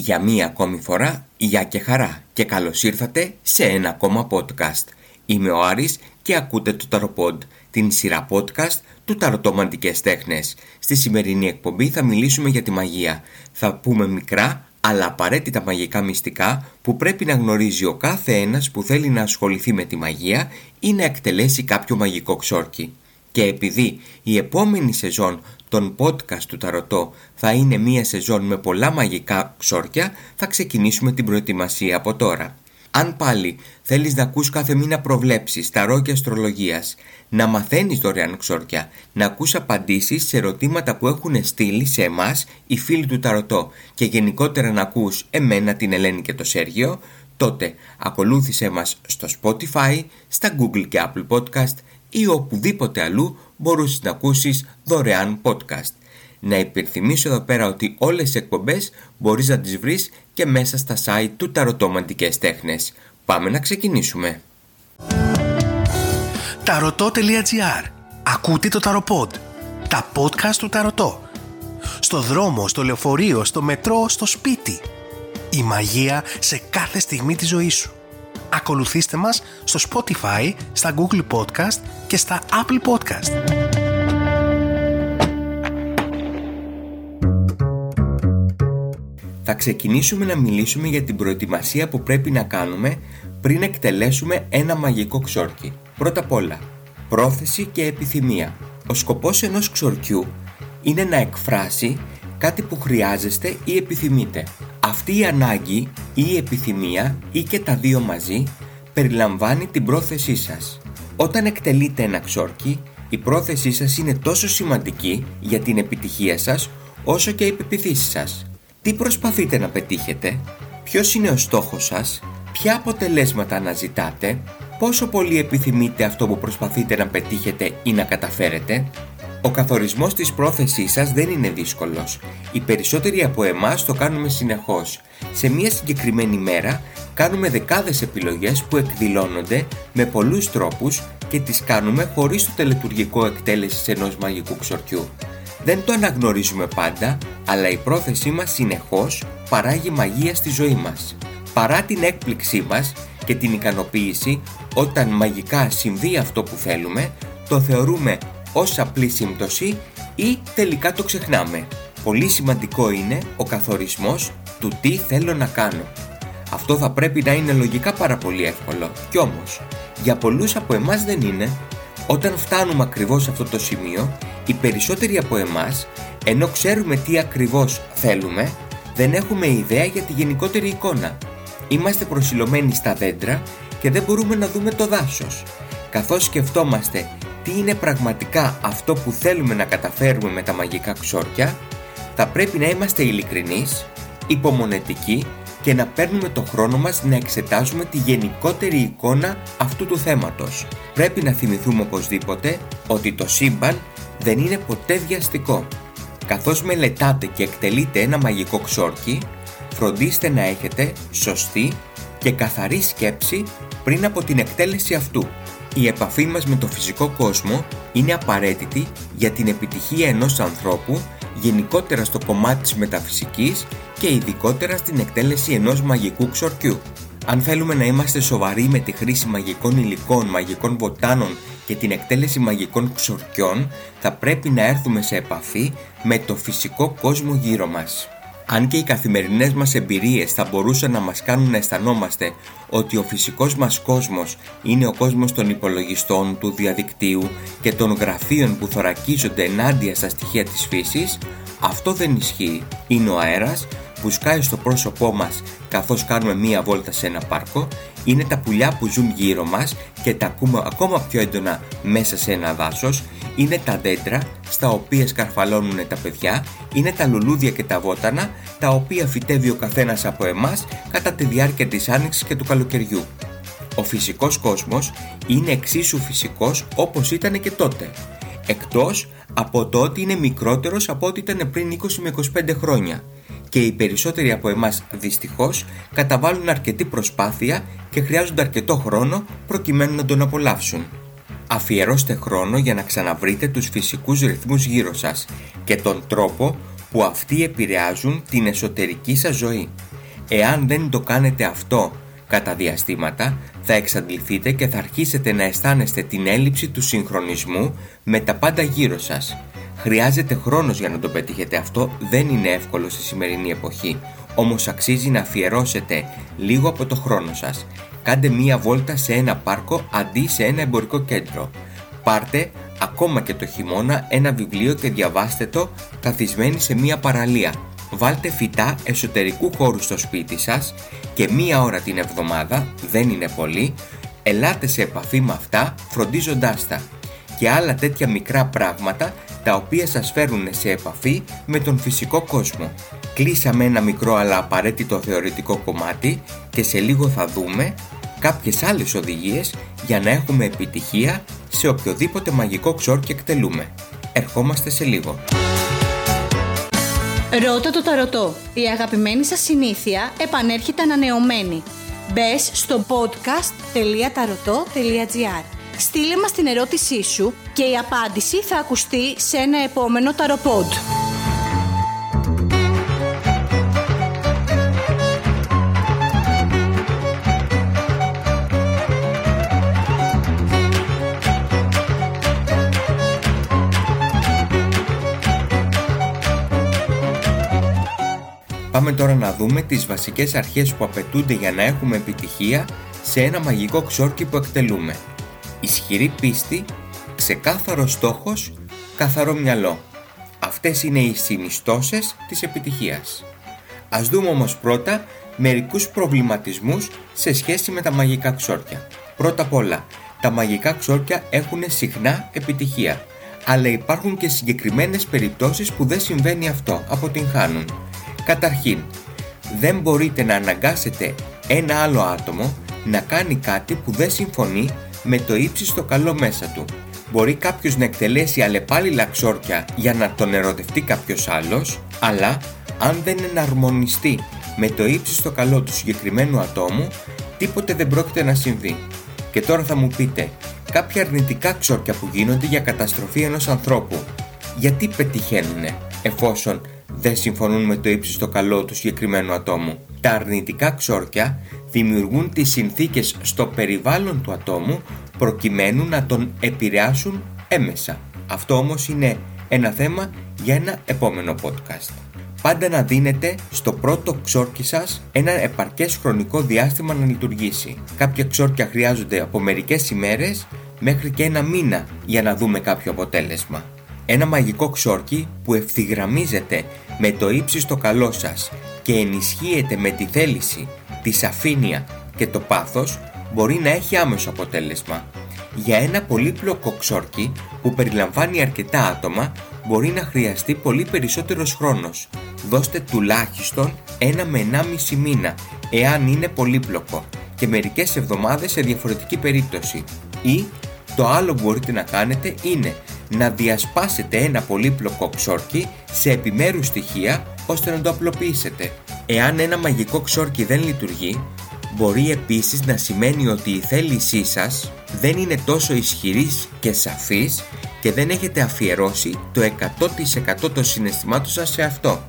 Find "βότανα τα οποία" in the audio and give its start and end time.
267.80-269.06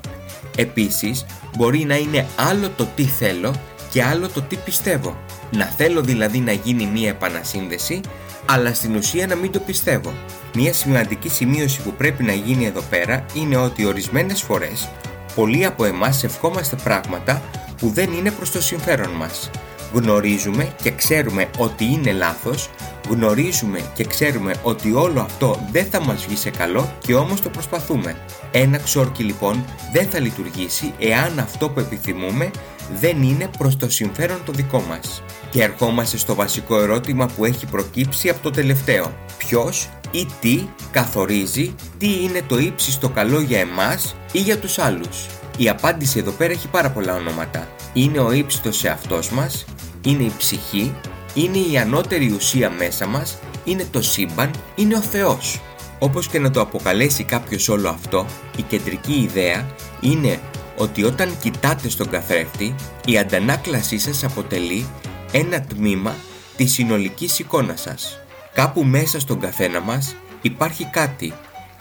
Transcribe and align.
Επίσης, 0.57 1.25
μπορεί 1.57 1.83
να 1.85 1.95
είναι 1.95 2.27
άλλο 2.35 2.69
το 2.69 2.87
τι 2.95 3.03
θέλω 3.03 3.53
και 3.91 4.03
άλλο 4.03 4.29
το 4.29 4.41
τι 4.41 4.55
πιστεύω. 4.55 5.17
Να 5.51 5.65
θέλω 5.65 6.01
δηλαδή 6.01 6.39
να 6.39 6.51
γίνει 6.51 6.85
μία 6.85 7.09
επανασύνδεση, 7.09 8.01
αλλά 8.45 8.73
στην 8.73 8.95
ουσία 8.95 9.27
να 9.27 9.35
μην 9.35 9.51
το 9.51 9.59
πιστεύω. 9.59 10.13
Μία 10.55 10.73
σημαντική 10.73 11.29
σημείωση 11.29 11.81
που 11.81 11.93
πρέπει 11.93 12.23
να 12.23 12.33
γίνει 12.33 12.65
εδώ 12.65 12.81
πέρα 12.81 13.25
είναι 13.33 13.57
ότι 13.57 13.85
ορισμένες 13.85 14.41
φορές 14.41 14.89
πολλοί 15.35 15.65
από 15.65 15.85
εμάς 15.85 16.23
ευχόμαστε 16.23 16.75
πράγματα 16.83 17.41
που 17.77 17.89
δεν 17.89 18.11
είναι 18.11 18.31
προς 18.31 18.51
το 18.51 18.61
συμφέρον 18.61 19.09
μας. 19.09 19.49
Γνωρίζουμε 19.93 20.73
και 20.81 20.91
ξέρουμε 20.91 21.49
ότι 21.57 21.85
είναι 21.85 22.11
λάθος, 22.11 22.69
γνωρίζουμε 23.09 23.79
και 23.93 24.03
ξέρουμε 24.03 24.55
ότι 24.63 24.93
όλο 24.93 25.21
αυτό 25.21 25.67
δεν 25.71 25.85
θα 25.85 26.01
μας 26.01 26.25
βγει 26.25 26.35
σε 26.35 26.49
καλό 26.49 26.93
και 26.99 27.15
όμως 27.15 27.41
το 27.41 27.49
προσπαθούμε. 27.49 28.15
Ένα 28.51 28.77
ξόρκι 28.77 29.23
λοιπόν 29.23 29.65
δεν 29.93 30.07
θα 30.07 30.19
λειτουργήσει 30.19 30.93
εάν 30.99 31.39
αυτό 31.39 31.69
που 31.69 31.79
επιθυμούμε 31.79 32.51
δεν 32.99 33.21
είναι 33.21 33.49
προς 33.57 33.77
το 33.77 33.89
συμφέρον 33.89 34.41
το 34.45 34.51
δικό 34.51 34.83
μας. 34.89 35.23
Και 35.49 35.63
ερχόμαστε 35.63 36.17
στο 36.17 36.35
βασικό 36.35 36.79
ερώτημα 36.79 37.25
που 37.25 37.45
έχει 37.45 37.65
προκύψει 37.65 38.29
από 38.29 38.41
το 38.41 38.49
τελευταίο. 38.49 39.13
Ποιος 39.37 39.89
ή 40.11 40.27
τι 40.41 40.63
καθορίζει 40.91 41.75
τι 41.97 42.23
είναι 42.23 42.41
το 42.47 42.57
ύψιστο 42.57 43.09
καλό 43.09 43.39
για 43.41 43.59
εμάς 43.59 44.15
ή 44.31 44.39
για 44.39 44.57
τους 44.57 44.79
άλλους. 44.79 45.25
Η 45.57 45.69
απάντηση 45.69 46.19
εδώ 46.19 46.31
πέρα 46.31 46.53
έχει 46.53 46.67
πάρα 46.67 46.89
πολλά 46.89 47.15
ονόματα. 47.15 47.67
Είναι 47.93 48.19
ο 48.19 48.31
ύψιστος 48.31 48.77
σε 48.77 48.89
αυτός 48.89 49.29
μας, 49.29 49.65
είναι 50.05 50.23
η 50.23 50.31
ψυχή, 50.37 50.95
είναι 51.33 51.57
η 51.57 51.77
ανώτερη 51.77 52.31
ουσία 52.31 52.69
μέσα 52.69 53.07
μας, 53.07 53.37
είναι 53.63 53.85
το 53.91 54.01
σύμπαν, 54.01 54.51
είναι 54.75 54.95
ο 54.95 55.01
Θεός. 55.01 55.61
Όπως 55.99 56.27
και 56.27 56.39
να 56.39 56.51
το 56.51 56.61
αποκαλέσει 56.61 57.23
κάποιος 57.23 57.69
όλο 57.69 57.89
αυτό, 57.89 58.25
η 58.57 58.61
κεντρική 58.61 59.13
ιδέα 59.13 59.65
είναι 60.01 60.39
ότι 60.81 61.03
όταν 61.03 61.37
κοιτάτε 61.41 61.89
στον 61.89 62.09
καθρέφτη, 62.09 62.75
η 63.05 63.17
αντανάκλασή 63.17 63.97
σας 63.97 64.23
αποτελεί 64.23 64.85
ένα 65.31 65.61
τμήμα 65.61 66.15
της 66.57 66.71
συνολικής 66.71 67.39
εικόνας 67.39 67.81
σας. 67.81 68.19
Κάπου 68.53 68.83
μέσα 68.83 69.19
στον 69.19 69.39
καθένα 69.39 69.79
μας 69.79 70.15
υπάρχει 70.41 70.85
κάτι, 70.85 71.33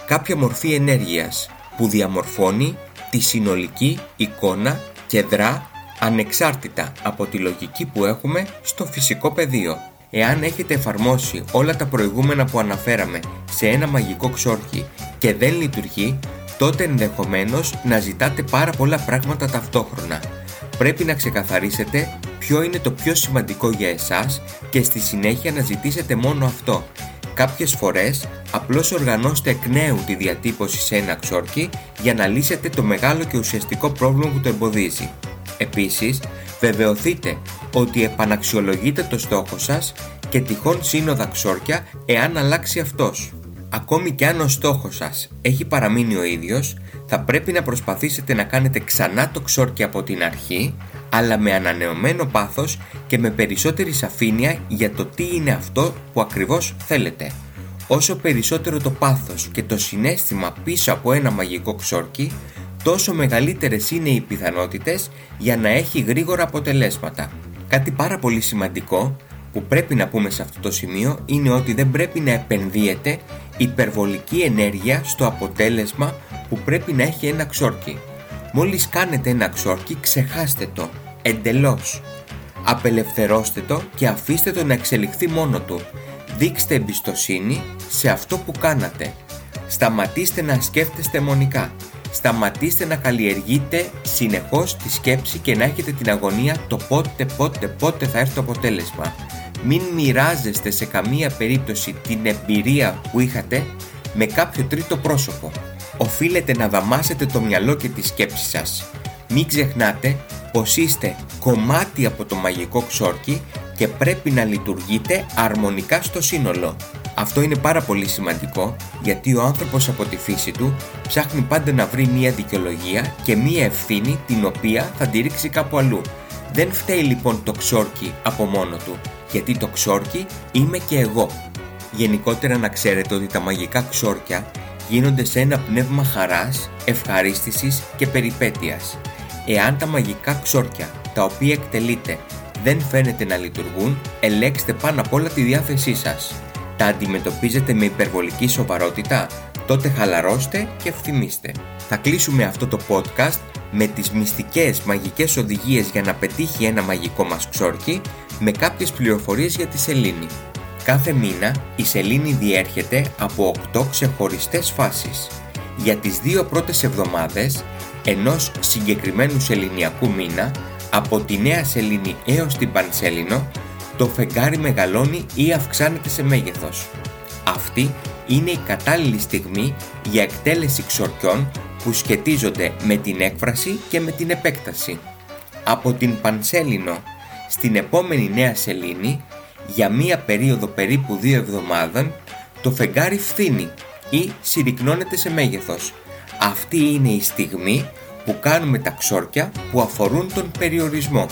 κάποια 0.07 0.37
μορφή 0.37 0.75
ενέργειας 0.75 1.51
που 1.77 1.89
διαμορφώνει 1.89 2.77
τη 3.11 3.21
συνολική 3.21 3.99
εικόνα 4.17 4.81
και 5.07 5.23
δρά 5.23 5.71
ανεξάρτητα 5.99 6.93
από 7.03 7.27
τη 7.27 7.39
λογική 7.39 7.85
που 7.85 8.05
έχουμε 8.05 8.47
στο 8.63 8.85
φυσικό 8.87 9.33
πεδίο. 9.33 9.77
Εάν 10.11 10.43
έχετε 10.43 10.75
εφαρμόσει 10.75 11.45
όλα 11.53 11.77
τα 11.77 11.87
προηγούμενα 11.87 12.45
που 12.45 12.59
αναφέραμε 12.59 13.21
σε 13.51 13.69
ένα 13.69 13.87
μαγικό 13.87 14.29
ξόρκι 14.29 14.85
και 15.19 15.35
δεν 15.35 15.61
λειτουργεί, 15.61 16.19
τότε 16.61 16.85
ενδεχομένως 16.85 17.75
να 17.85 17.99
ζητάτε 17.99 18.43
πάρα 18.43 18.73
πολλά 18.73 18.99
πράγματα 18.99 19.47
ταυτόχρονα. 19.47 20.23
Πρέπει 20.79 21.05
να 21.05 21.15
ξεκαθαρίσετε 21.15 22.19
ποιο 22.39 22.63
είναι 22.63 22.79
το 22.79 22.91
πιο 22.91 23.15
σημαντικό 23.15 23.71
για 23.71 23.89
εσάς 23.89 24.43
και 24.71 24.83
στη 24.83 24.99
συνέχεια 24.99 25.53
να 25.53 25.61
ζητήσετε 25.61 26.15
μόνο 26.15 26.45
αυτό. 26.45 26.85
Κάποιες 27.35 27.75
φορές 27.75 28.29
απλώς 28.51 28.93
οργανώστε 28.93 29.51
εκ 29.51 29.67
νέου 29.67 29.99
τη 30.07 30.15
διατύπωση 30.15 30.81
σε 30.81 30.97
ένα 30.97 31.15
ξόρκι 31.15 31.71
για 32.03 32.15
να 32.15 32.27
λύσετε 32.27 32.69
το 32.69 32.83
μεγάλο 32.83 33.25
και 33.25 33.39
ουσιαστικό 33.39 33.91
πρόβλημα 33.91 34.33
που 34.33 34.41
το 34.41 34.49
εμποδίζει. 34.49 35.11
Επίσης, 35.59 36.21
βεβαιωθείτε 36.61 37.37
ότι 37.75 38.05
επαναξιολογείτε 38.05 39.03
το 39.03 39.19
στόχο 39.19 39.59
σας 39.59 39.93
και 40.29 40.41
τυχόν 40.41 40.85
σύνοδα 40.85 41.27
ξόρκια 41.27 41.87
εάν 42.07 42.37
αλλάξει 42.37 42.81
αυτός. 42.81 43.33
Ακόμη 43.73 44.11
και 44.13 44.27
αν 44.27 44.41
ο 44.41 44.49
στόχος 44.49 44.97
σας 44.97 45.29
έχει 45.43 45.65
παραμείνει 45.65 46.17
ο 46.17 46.25
ίδιος, 46.25 46.77
θα 47.07 47.21
πρέπει 47.21 47.53
να 47.53 47.63
προσπαθήσετε 47.63 48.35
να 48.35 48.45
κάνετε 48.45 48.79
ξανά 48.79 49.31
το 49.31 49.41
ξόρκι 49.41 49.83
από 49.83 50.03
την 50.03 50.23
αρχή, 50.23 50.75
αλλά 51.11 51.39
με 51.39 51.55
ανανεωμένο 51.55 52.25
πάθος 52.25 52.79
και 53.07 53.19
με 53.19 53.31
περισσότερη 53.31 53.93
σαφήνεια 53.93 54.59
για 54.69 54.91
το 54.91 55.07
τι 55.07 55.35
είναι 55.35 55.51
αυτό 55.51 55.95
που 56.13 56.21
ακριβώς 56.21 56.75
θέλετε. 56.79 57.33
Όσο 57.87 58.17
περισσότερο 58.17 58.79
το 58.79 58.91
πάθος 58.91 59.49
και 59.53 59.63
το 59.63 59.79
συνέστημα 59.79 60.53
πίσω 60.65 60.93
από 60.93 61.13
ένα 61.13 61.31
μαγικό 61.31 61.75
ξόρκι, 61.75 62.33
τόσο 62.83 63.15
μεγαλύτερες 63.15 63.91
είναι 63.91 64.09
οι 64.09 64.21
πιθανότητες 64.21 65.11
για 65.39 65.57
να 65.57 65.69
έχει 65.69 66.01
γρήγορα 66.01 66.43
αποτελέσματα. 66.43 67.31
Κάτι 67.69 67.91
πάρα 67.91 68.19
πολύ 68.19 68.41
σημαντικό 68.41 69.17
που 69.53 69.63
πρέπει 69.63 69.95
να 69.95 70.09
πούμε 70.09 70.31
σε 70.31 70.43
αυτό 70.43 70.61
το 70.61 70.71
σημείο 70.71 71.19
είναι 71.27 71.51
ότι 71.51 71.75
δεν 71.75 71.91
πρέπει 71.91 72.21
να 72.21 72.31
επενδύεται 72.31 73.19
υπερβολική 73.57 74.41
ενέργεια 74.41 75.03
στο 75.05 75.27
αποτέλεσμα 75.27 76.15
που 76.49 76.59
πρέπει 76.65 76.93
να 76.93 77.03
έχει 77.03 77.27
ένα 77.27 77.45
ξόρκι. 77.45 77.99
Μόλις 78.53 78.89
κάνετε 78.89 79.31
ένα 79.31 79.49
ξόρκι 79.49 79.97
ξεχάστε 80.01 80.69
το, 80.75 80.89
εντελώς. 81.23 82.03
Απελευθερώστε 82.65 83.61
το 83.61 83.83
και 83.95 84.07
αφήστε 84.07 84.53
το 84.53 84.65
να 84.65 84.73
εξελιχθεί 84.73 85.29
μόνο 85.29 85.61
του. 85.61 85.81
Δείξτε 86.39 86.75
εμπιστοσύνη 86.75 87.63
σε 87.89 88.09
αυτό 88.09 88.39
που 88.39 88.53
κάνατε. 88.61 89.13
Σταματήστε 89.69 90.43
να 90.43 90.61
σκέφτεστε 90.61 91.21
μονικά. 91.21 91.73
Σταματήστε 92.13 92.85
να 92.85 92.97
καλλιεργείτε 92.97 93.91
συνεχώς 94.03 94.77
τη 94.77 94.91
σκέψη 94.91 95.39
και 95.39 95.57
να 95.57 95.65
έχετε 95.65 95.93
την 95.93 96.11
αγωνία 96.11 96.57
το 96.69 96.77
πότε 96.89 97.27
πότε 97.37 97.67
πότε 97.67 98.07
θα 98.07 98.19
έρθει 98.19 98.35
το 98.35 98.41
αποτέλεσμα. 98.41 99.15
Μην 99.65 99.83
μοιράζεστε 99.95 100.71
σε 100.71 100.85
καμία 100.85 101.31
περίπτωση 101.31 101.93
την 101.93 102.19
εμπειρία 102.27 103.01
που 103.13 103.21
είχατε 103.21 103.67
με 104.15 104.27
κάποιο 104.27 104.65
τρίτο 104.65 104.97
πρόσωπο. 104.97 105.51
Οφείλετε 105.97 106.53
να 106.53 106.69
δαμάσετε 106.69 107.27
το 107.27 107.41
μυαλό 107.41 107.75
και 107.75 107.89
τη 107.89 108.07
σκέψη 108.07 108.45
σας. 108.45 108.85
Μην 109.29 109.47
ξεχνάτε 109.47 110.17
πως 110.53 110.77
είστε 110.77 111.17
κομμάτι 111.41 112.07
από 112.07 112.25
το 112.25 112.35
μαγικό 112.35 112.83
ξόρκι 112.83 113.43
και 113.77 113.89
πρέπει 113.89 114.31
να 114.31 114.45
λειτουργείτε 114.45 115.27
αρμονικά 115.35 116.03
στο 116.03 116.23
σύνολο. 116.23 116.77
Αυτό 117.15 117.43
είναι 117.43 117.57
πάρα 117.57 117.81
πολύ 117.81 118.09
σημαντικό 118.09 118.77
γιατί 119.03 119.35
ο 119.35 119.43
άνθρωπος 119.43 119.89
από 119.89 120.05
τη 120.05 120.17
φύση 120.17 120.51
του 120.51 120.77
ψάχνει 121.09 121.41
πάντα 121.41 121.73
να 121.73 121.87
βρει 121.87 122.07
μία 122.07 122.31
δικαιολογία 122.31 123.15
και 123.23 123.37
μία 123.37 123.65
ευθύνη 123.65 124.19
την 124.27 124.45
οποία 124.45 124.91
θα 124.99 125.07
τη 125.07 125.21
ρίξει 125.21 125.49
κάπου 125.49 125.79
αλλού. 125.79 126.01
Δεν 126.53 126.73
φταίει 126.73 127.03
λοιπόν 127.03 127.43
το 127.45 127.53
ξόρκι 127.53 128.15
από 128.23 128.45
μόνο 128.45 128.77
του, 128.77 128.99
γιατί 129.33 129.57
το 129.57 129.67
ξόρκι 129.67 130.27
είμαι 130.53 130.79
και 130.79 130.99
εγώ. 130.99 131.31
Γενικότερα 131.93 132.59
να 132.59 132.69
ξέρετε 132.69 133.15
ότι 133.15 133.27
τα 133.27 133.41
μαγικά 133.41 133.87
ξόρκια 133.91 134.51
γίνονται 134.89 135.25
σε 135.25 135.41
ένα 135.41 135.59
πνεύμα 135.59 136.05
χαράς, 136.05 136.71
ευχαρίστησης 136.85 137.83
και 137.97 138.07
περιπέτειας. 138.07 138.99
Εάν 139.47 139.79
τα 139.79 139.87
μαγικά 139.87 140.41
ξόρκια 140.43 140.89
τα 141.15 141.25
οποία 141.25 141.53
εκτελείτε 141.53 142.19
δεν 142.65 142.81
φαίνεται 142.81 143.25
να 143.25 143.37
λειτουργούν, 143.37 143.99
ελέγξτε 144.21 144.73
πάνω 144.73 145.01
απ' 145.01 145.13
όλα 145.13 145.29
τη 145.29 145.43
διάθεσή 145.43 145.95
σας. 145.95 146.35
Τα 146.77 146.87
αντιμετωπίζετε 146.87 147.73
με 147.73 147.85
υπερβολική 147.85 148.49
σοβαρότητα, 148.49 149.27
τότε 149.67 149.89
χαλαρώστε 149.89 150.69
και 150.83 150.89
ευθυμίστε. 150.89 151.53
Θα 151.93 151.99
κλείσουμε 151.99 152.45
αυτό 152.45 152.67
το 152.67 152.79
podcast 152.89 153.39
με 153.71 153.87
τις 153.87 154.11
μυστικές 154.11 154.81
μαγικές 154.81 155.37
οδηγίες 155.37 155.89
για 155.91 156.03
να 156.03 156.15
πετύχει 156.15 156.65
ένα 156.65 156.83
μαγικό 156.83 157.25
μας 157.25 157.49
ξόρκι 157.49 158.01
με 158.39 158.51
κάποιες 158.51 158.93
πληροφορίες 158.93 159.57
για 159.57 159.67
τη 159.67 159.79
σελήνη. 159.79 160.27
Κάθε 160.85 161.13
μήνα 161.13 161.55
η 161.77 161.85
σελήνη 161.85 162.33
διέρχεται 162.33 163.13
από 163.19 163.53
8 163.73 163.85
ξεχωριστές 163.91 164.71
φάσεις. 164.71 165.29
Για 165.77 165.97
τις 165.97 166.19
δύο 166.19 166.45
πρώτες 166.45 166.83
εβδομάδες 166.83 167.65
ενός 168.05 168.53
συγκεκριμένου 168.61 169.41
σεληνιακού 169.41 170.11
μήνα 170.11 170.51
από 170.91 171.21
τη 171.21 171.39
νέα 171.39 171.65
σελήνη 171.65 172.17
έως 172.27 172.57
την 172.57 172.73
πανσέλινο 172.73 173.49
το 173.97 174.07
φεγγάρι 174.07 174.59
μεγαλώνει 174.59 175.27
ή 175.35 175.53
αυξάνεται 175.53 176.09
σε 176.09 176.23
μέγεθος. 176.23 176.89
Αυτή 177.45 177.95
είναι 178.27 178.51
η 178.51 178.59
κατάλληλη 178.67 179.19
στιγμή 179.19 179.75
για 180.11 180.23
εκτέλεση 180.23 180.83
ξορκιών 180.87 181.51
που 181.85 181.93
σχετίζονται 181.93 182.73
με 182.83 182.97
την 182.97 183.21
έκφραση 183.21 183.79
και 183.89 184.01
με 184.01 184.11
την 184.11 184.31
επέκταση. 184.31 184.99
Από 185.65 185.93
την 185.93 186.21
Πανσέλινο 186.21 186.97
στην 187.49 187.77
επόμενη 187.77 188.31
νέα 188.35 188.55
σελήνη, 188.55 189.25
για 189.67 189.89
μία 189.89 190.19
περίοδο 190.19 190.67
περίπου 190.67 191.17
δύο 191.21 191.39
εβδομάδων, 191.39 192.13
το 192.63 192.71
φεγγάρι 192.71 193.19
φθήνει 193.19 193.69
ή 194.11 194.33
συρρυκνώνεται 194.41 195.17
σε 195.17 195.31
μέγεθος. 195.31 195.93
Αυτή 196.41 196.79
είναι 196.79 197.09
η 197.09 197.21
στιγμή 197.21 197.89
που 198.25 198.37
κάνουμε 198.41 198.79
τα 198.79 198.91
ξόρκια 198.91 199.53
που 199.71 199.81
αφορούν 199.81 200.33
τον 200.35 200.51
περιορισμό. 200.59 201.27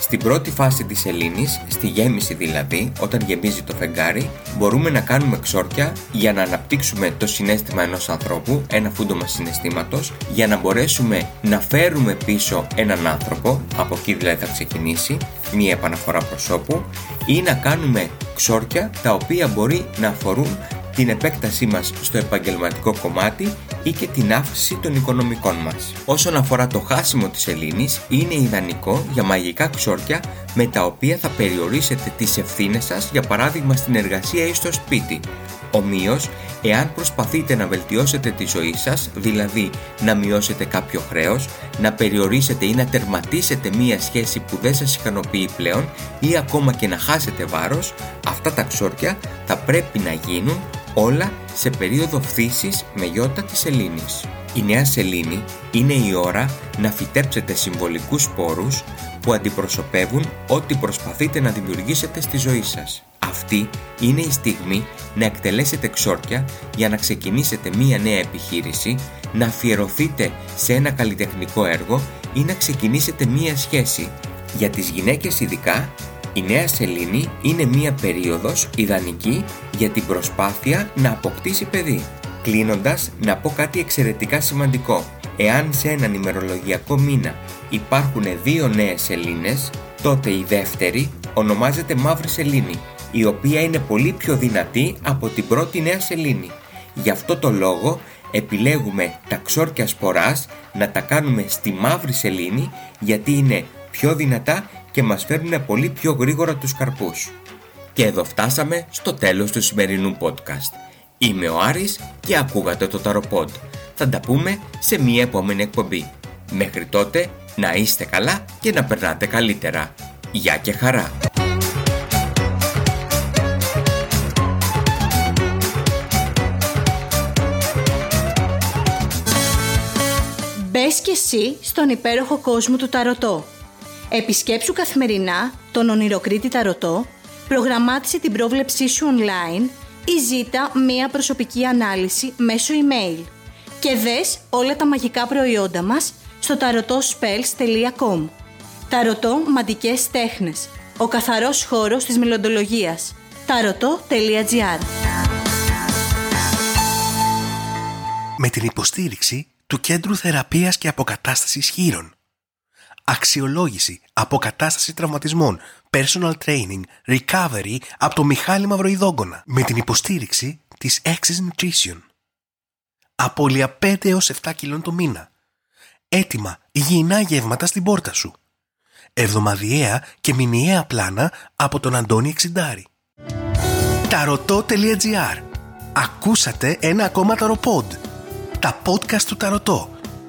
Στην 0.00 0.18
πρώτη 0.18 0.50
φάση 0.50 0.84
της 0.84 1.00
σελήνης, 1.00 1.60
στη 1.68 1.86
γέμιση 1.86 2.34
δηλαδή, 2.34 2.92
όταν 3.00 3.20
γεμίζει 3.26 3.62
το 3.62 3.74
φεγγάρι, 3.74 4.30
μπορούμε 4.58 4.90
να 4.90 5.00
κάνουμε 5.00 5.38
ξόρκια 5.38 5.92
για 6.12 6.32
να 6.32 6.42
αναπτύξουμε 6.42 7.14
το 7.18 7.26
συνέστημα 7.26 7.82
ενός 7.82 8.08
ανθρώπου, 8.08 8.62
ένα 8.70 8.90
φούντομα 8.90 9.26
συναισθήματος, 9.26 10.12
για 10.32 10.46
να 10.46 10.56
μπορέσουμε 10.56 11.28
να 11.42 11.60
φέρουμε 11.60 12.16
πίσω 12.24 12.66
έναν 12.74 13.06
άνθρωπο, 13.06 13.60
από 13.76 13.94
εκεί 13.94 14.14
δηλαδή 14.14 14.44
θα 14.44 14.52
ξεκινήσει, 14.52 15.16
μία 15.52 15.72
επαναφορά 15.72 16.18
προσώπου, 16.18 16.84
ή 17.26 17.42
να 17.42 17.52
κάνουμε 17.52 18.10
ξόρκια 18.34 18.90
τα 19.02 19.12
οποία 19.12 19.46
μπορεί 19.46 19.86
να 19.98 20.08
αφορούν 20.08 20.58
την 20.96 21.08
επέκτασή 21.08 21.66
μας 21.66 21.92
στο 22.02 22.18
επαγγελματικό 22.18 22.94
κομμάτι 23.02 23.52
ή 23.86 23.92
και 23.92 24.06
την 24.06 24.34
αύξηση 24.34 24.78
των 24.82 24.94
οικονομικών 24.94 25.54
μας. 25.56 25.92
Όσον 26.04 26.36
αφορά 26.36 26.66
το 26.66 26.80
χάσιμο 26.80 27.28
της 27.28 27.46
Ελλήνης, 27.46 28.00
είναι 28.08 28.34
ιδανικό 28.34 29.06
για 29.12 29.22
μαγικά 29.22 29.68
ξόρκια 29.68 30.20
με 30.54 30.66
τα 30.66 30.84
οποία 30.84 31.16
θα 31.16 31.28
περιορίσετε 31.28 32.12
τις 32.16 32.38
ευθύνες 32.38 32.84
σας 32.84 33.08
για 33.12 33.22
παράδειγμα 33.22 33.76
στην 33.76 33.94
εργασία 33.94 34.46
ή 34.46 34.54
στο 34.54 34.72
σπίτι. 34.72 35.20
Ομοίως, 35.70 36.28
εάν 36.62 36.92
προσπαθείτε 36.94 37.54
να 37.54 37.66
βελτιώσετε 37.66 38.30
τη 38.30 38.46
ζωή 38.46 38.74
σας, 38.76 39.10
δηλαδή 39.14 39.70
να 40.00 40.14
μειώσετε 40.14 40.64
κάποιο 40.64 41.00
χρέος, 41.08 41.48
να 41.80 41.92
περιορίσετε 41.92 42.64
ή 42.64 42.74
να 42.74 42.86
τερματίσετε 42.86 43.70
μία 43.76 44.00
σχέση 44.00 44.40
που 44.40 44.58
δεν 44.62 44.74
σας 44.74 44.96
ικανοποιεί 44.96 45.48
πλέον 45.56 45.88
ή 46.20 46.36
ακόμα 46.36 46.72
και 46.72 46.88
να 46.88 46.98
χάσετε 46.98 47.44
βάρος, 47.44 47.94
αυτά 48.28 48.52
τα 48.52 48.62
ξόρκια 48.62 49.18
θα 49.46 49.56
πρέπει 49.56 49.98
να 49.98 50.12
γίνουν 50.12 50.60
όλα 50.98 51.32
σε 51.54 51.70
περίοδο 51.70 52.20
φθήσης 52.20 52.84
με 52.94 53.04
γιώτα 53.04 53.42
της 53.42 53.58
σελήνης. 53.58 54.24
Η 54.54 54.62
νέα 54.62 54.84
σελήνη 54.84 55.44
είναι 55.70 55.92
η 55.92 56.12
ώρα 56.14 56.50
να 56.78 56.90
φυτέψετε 56.90 57.54
συμβολικούς 57.54 58.22
σπόρους 58.22 58.84
που 59.20 59.32
αντιπροσωπεύουν 59.32 60.24
ό,τι 60.48 60.74
προσπαθείτε 60.74 61.40
να 61.40 61.50
δημιουργήσετε 61.50 62.20
στη 62.20 62.36
ζωή 62.36 62.62
σας. 62.62 63.02
Αυτή 63.18 63.68
είναι 64.00 64.20
η 64.20 64.30
στιγμή 64.30 64.86
να 65.14 65.24
εκτελέσετε 65.24 65.88
ξόρκια 65.88 66.44
για 66.76 66.88
να 66.88 66.96
ξεκινήσετε 66.96 67.70
μία 67.76 67.98
νέα 67.98 68.18
επιχείρηση, 68.18 68.96
να 69.32 69.46
αφιερωθείτε 69.46 70.32
σε 70.56 70.74
ένα 70.74 70.90
καλλιτεχνικό 70.90 71.64
έργο 71.64 72.00
ή 72.34 72.40
να 72.40 72.54
ξεκινήσετε 72.54 73.26
μία 73.26 73.56
σχέση. 73.56 74.08
Για 74.58 74.70
τις 74.70 74.88
γυναίκες 74.88 75.40
ειδικά 75.40 75.92
η 76.36 76.42
νέα 76.42 76.68
σελήνη 76.68 77.28
είναι 77.42 77.64
μία 77.64 77.92
περίοδος 77.92 78.68
ιδανική 78.76 79.44
για 79.78 79.88
την 79.88 80.06
προσπάθεια 80.06 80.90
να 80.94 81.10
αποκτήσει 81.10 81.64
παιδί. 81.64 82.04
Κλείνοντας, 82.42 83.10
να 83.20 83.36
πω 83.36 83.52
κάτι 83.56 83.80
εξαιρετικά 83.80 84.40
σημαντικό. 84.40 85.04
Εάν 85.36 85.72
σε 85.72 85.88
έναν 85.88 86.14
ημερολογιακό 86.14 86.98
μήνα 86.98 87.34
υπάρχουν 87.70 88.24
δύο 88.42 88.68
νέες 88.68 89.02
σελήνες, 89.02 89.70
τότε 90.02 90.30
η 90.30 90.44
δεύτερη 90.48 91.10
ονομάζεται 91.34 91.94
μαύρη 91.94 92.28
σελήνη, 92.28 92.80
η 93.10 93.24
οποία 93.24 93.60
είναι 93.60 93.78
πολύ 93.78 94.12
πιο 94.12 94.36
δυνατή 94.36 94.96
από 95.02 95.28
την 95.28 95.46
πρώτη 95.46 95.80
νέα 95.80 96.00
σελήνη. 96.00 96.50
Γι' 96.94 97.10
αυτό 97.10 97.36
το 97.36 97.50
λόγο 97.50 98.00
επιλέγουμε 98.30 99.14
τα 99.28 99.36
ξόρκια 99.36 99.86
σποράς 99.86 100.46
να 100.72 100.90
τα 100.90 101.00
κάνουμε 101.00 101.44
στη 101.48 101.72
μαύρη 101.72 102.12
σελήνη 102.12 102.70
γιατί 103.00 103.32
είναι 103.32 103.64
πιο 103.90 104.14
δυνατά 104.14 104.70
και 104.96 105.02
μας 105.02 105.24
φέρνουν 105.24 105.66
πολύ 105.66 105.88
πιο 105.88 106.12
γρήγορα 106.12 106.54
τους 106.56 106.74
καρπούς. 106.74 107.32
Και 107.92 108.04
εδώ 108.04 108.24
φτάσαμε 108.24 108.86
στο 108.90 109.14
τέλος 109.14 109.50
του 109.52 109.62
σημερινού 109.62 110.16
podcast. 110.20 110.72
Είμαι 111.18 111.48
ο 111.48 111.60
Άρης 111.60 112.00
και 112.20 112.36
ακούγατε 112.36 112.86
το 112.86 112.98
Ταροποντ. 112.98 113.48
Θα 113.94 114.08
τα 114.08 114.20
πούμε 114.20 114.58
σε 114.78 115.02
μία 115.02 115.22
επόμενη 115.22 115.62
εκπομπή. 115.62 116.10
Μέχρι 116.50 116.86
τότε 116.86 117.28
να 117.56 117.74
είστε 117.74 118.04
καλά 118.04 118.44
και 118.60 118.72
να 118.72 118.84
περνάτε 118.84 119.26
καλύτερα. 119.26 119.94
Γεια 120.32 120.56
και 120.56 120.72
χαρά! 120.72 121.10
Μπες 130.70 131.00
και 131.00 131.10
εσύ 131.10 131.56
στον 131.60 131.88
υπέροχο 131.88 132.38
κόσμο 132.38 132.76
του 132.76 132.88
Ταρωτό. 132.88 133.55
Επισκέψου 134.08 134.72
καθημερινά 134.72 135.52
τον 135.72 135.88
ονειροκρίτη 135.88 136.48
Ταρωτό, 136.48 137.06
προγραμμάτισε 137.48 138.18
την 138.18 138.32
πρόβλεψή 138.32 138.88
σου 138.88 139.06
online 139.06 139.68
ή 140.04 140.20
ζήτα 140.20 140.70
μία 140.86 141.08
προσωπική 141.08 141.64
ανάλυση 141.64 142.32
μέσω 142.36 142.74
email. 142.74 143.24
Και 143.80 143.96
δες 143.96 144.38
όλα 144.50 144.76
τα 144.76 144.86
μαγικά 144.86 145.26
προϊόντα 145.26 145.82
μας 145.82 146.14
στο 146.40 146.56
tarotspells.com 146.60 148.28
Ταρωτό 148.88 149.42
Μαντικές 149.48 150.10
Τέχνες. 150.10 150.68
Ο 150.96 151.08
καθαρός 151.08 151.64
χώρος 151.64 152.04
της 152.04 152.18
μελλοντολογίας. 152.18 153.14
taroto.gr 153.46 154.80
Με 158.38 158.48
την 158.48 158.64
υποστήριξη 158.64 159.48
του 159.66 159.80
Κέντρου 159.80 160.16
Θεραπείας 160.16 160.78
και 160.78 160.88
Αποκατάστασης 160.88 161.68
Χείρων. 161.68 162.15
Αξιολόγηση, 163.08 164.00
αποκατάσταση 164.12 164.94
τραυματισμών, 164.94 165.58
personal 165.90 166.32
training, 166.44 166.80
recovery 167.06 167.76
από 167.98 168.14
το 168.14 168.24
Μιχάλη 168.24 168.66
Μαυροϊδόγκονα 168.66 169.42
με 169.46 169.62
την 169.62 169.76
υποστήριξη 169.76 170.60
της 170.78 171.00
Access 171.04 171.36
Nutrition. 171.48 171.96
Απόλυα 173.14 173.78
5 173.82 174.04
έως 174.04 174.30
7 174.42 174.52
κιλών 174.56 174.82
το 174.82 174.92
μήνα. 174.92 175.30
Έτοιμα 176.08 176.58
υγιεινά 176.72 177.20
γεύματα 177.20 177.66
στην 177.66 177.82
πόρτα 177.82 178.12
σου. 178.12 178.32
Εβδομαδιαία 179.12 180.04
και 180.20 180.34
μηνιαία 180.34 180.84
πλάνα 180.84 181.32
από 181.56 181.80
τον 181.80 181.94
Αντώνη 181.94 182.28
Εξιντάρη. 182.28 182.86
Ταρωτό.gr 184.08 185.42
Ακούσατε 185.92 186.76
ένα 186.80 187.04
ακόμα 187.04 187.34
ταροπόντ. 187.34 187.92
Τα 188.58 188.82
podcast 188.84 189.22
του 189.22 189.36
Ταρωτό. 189.36 189.95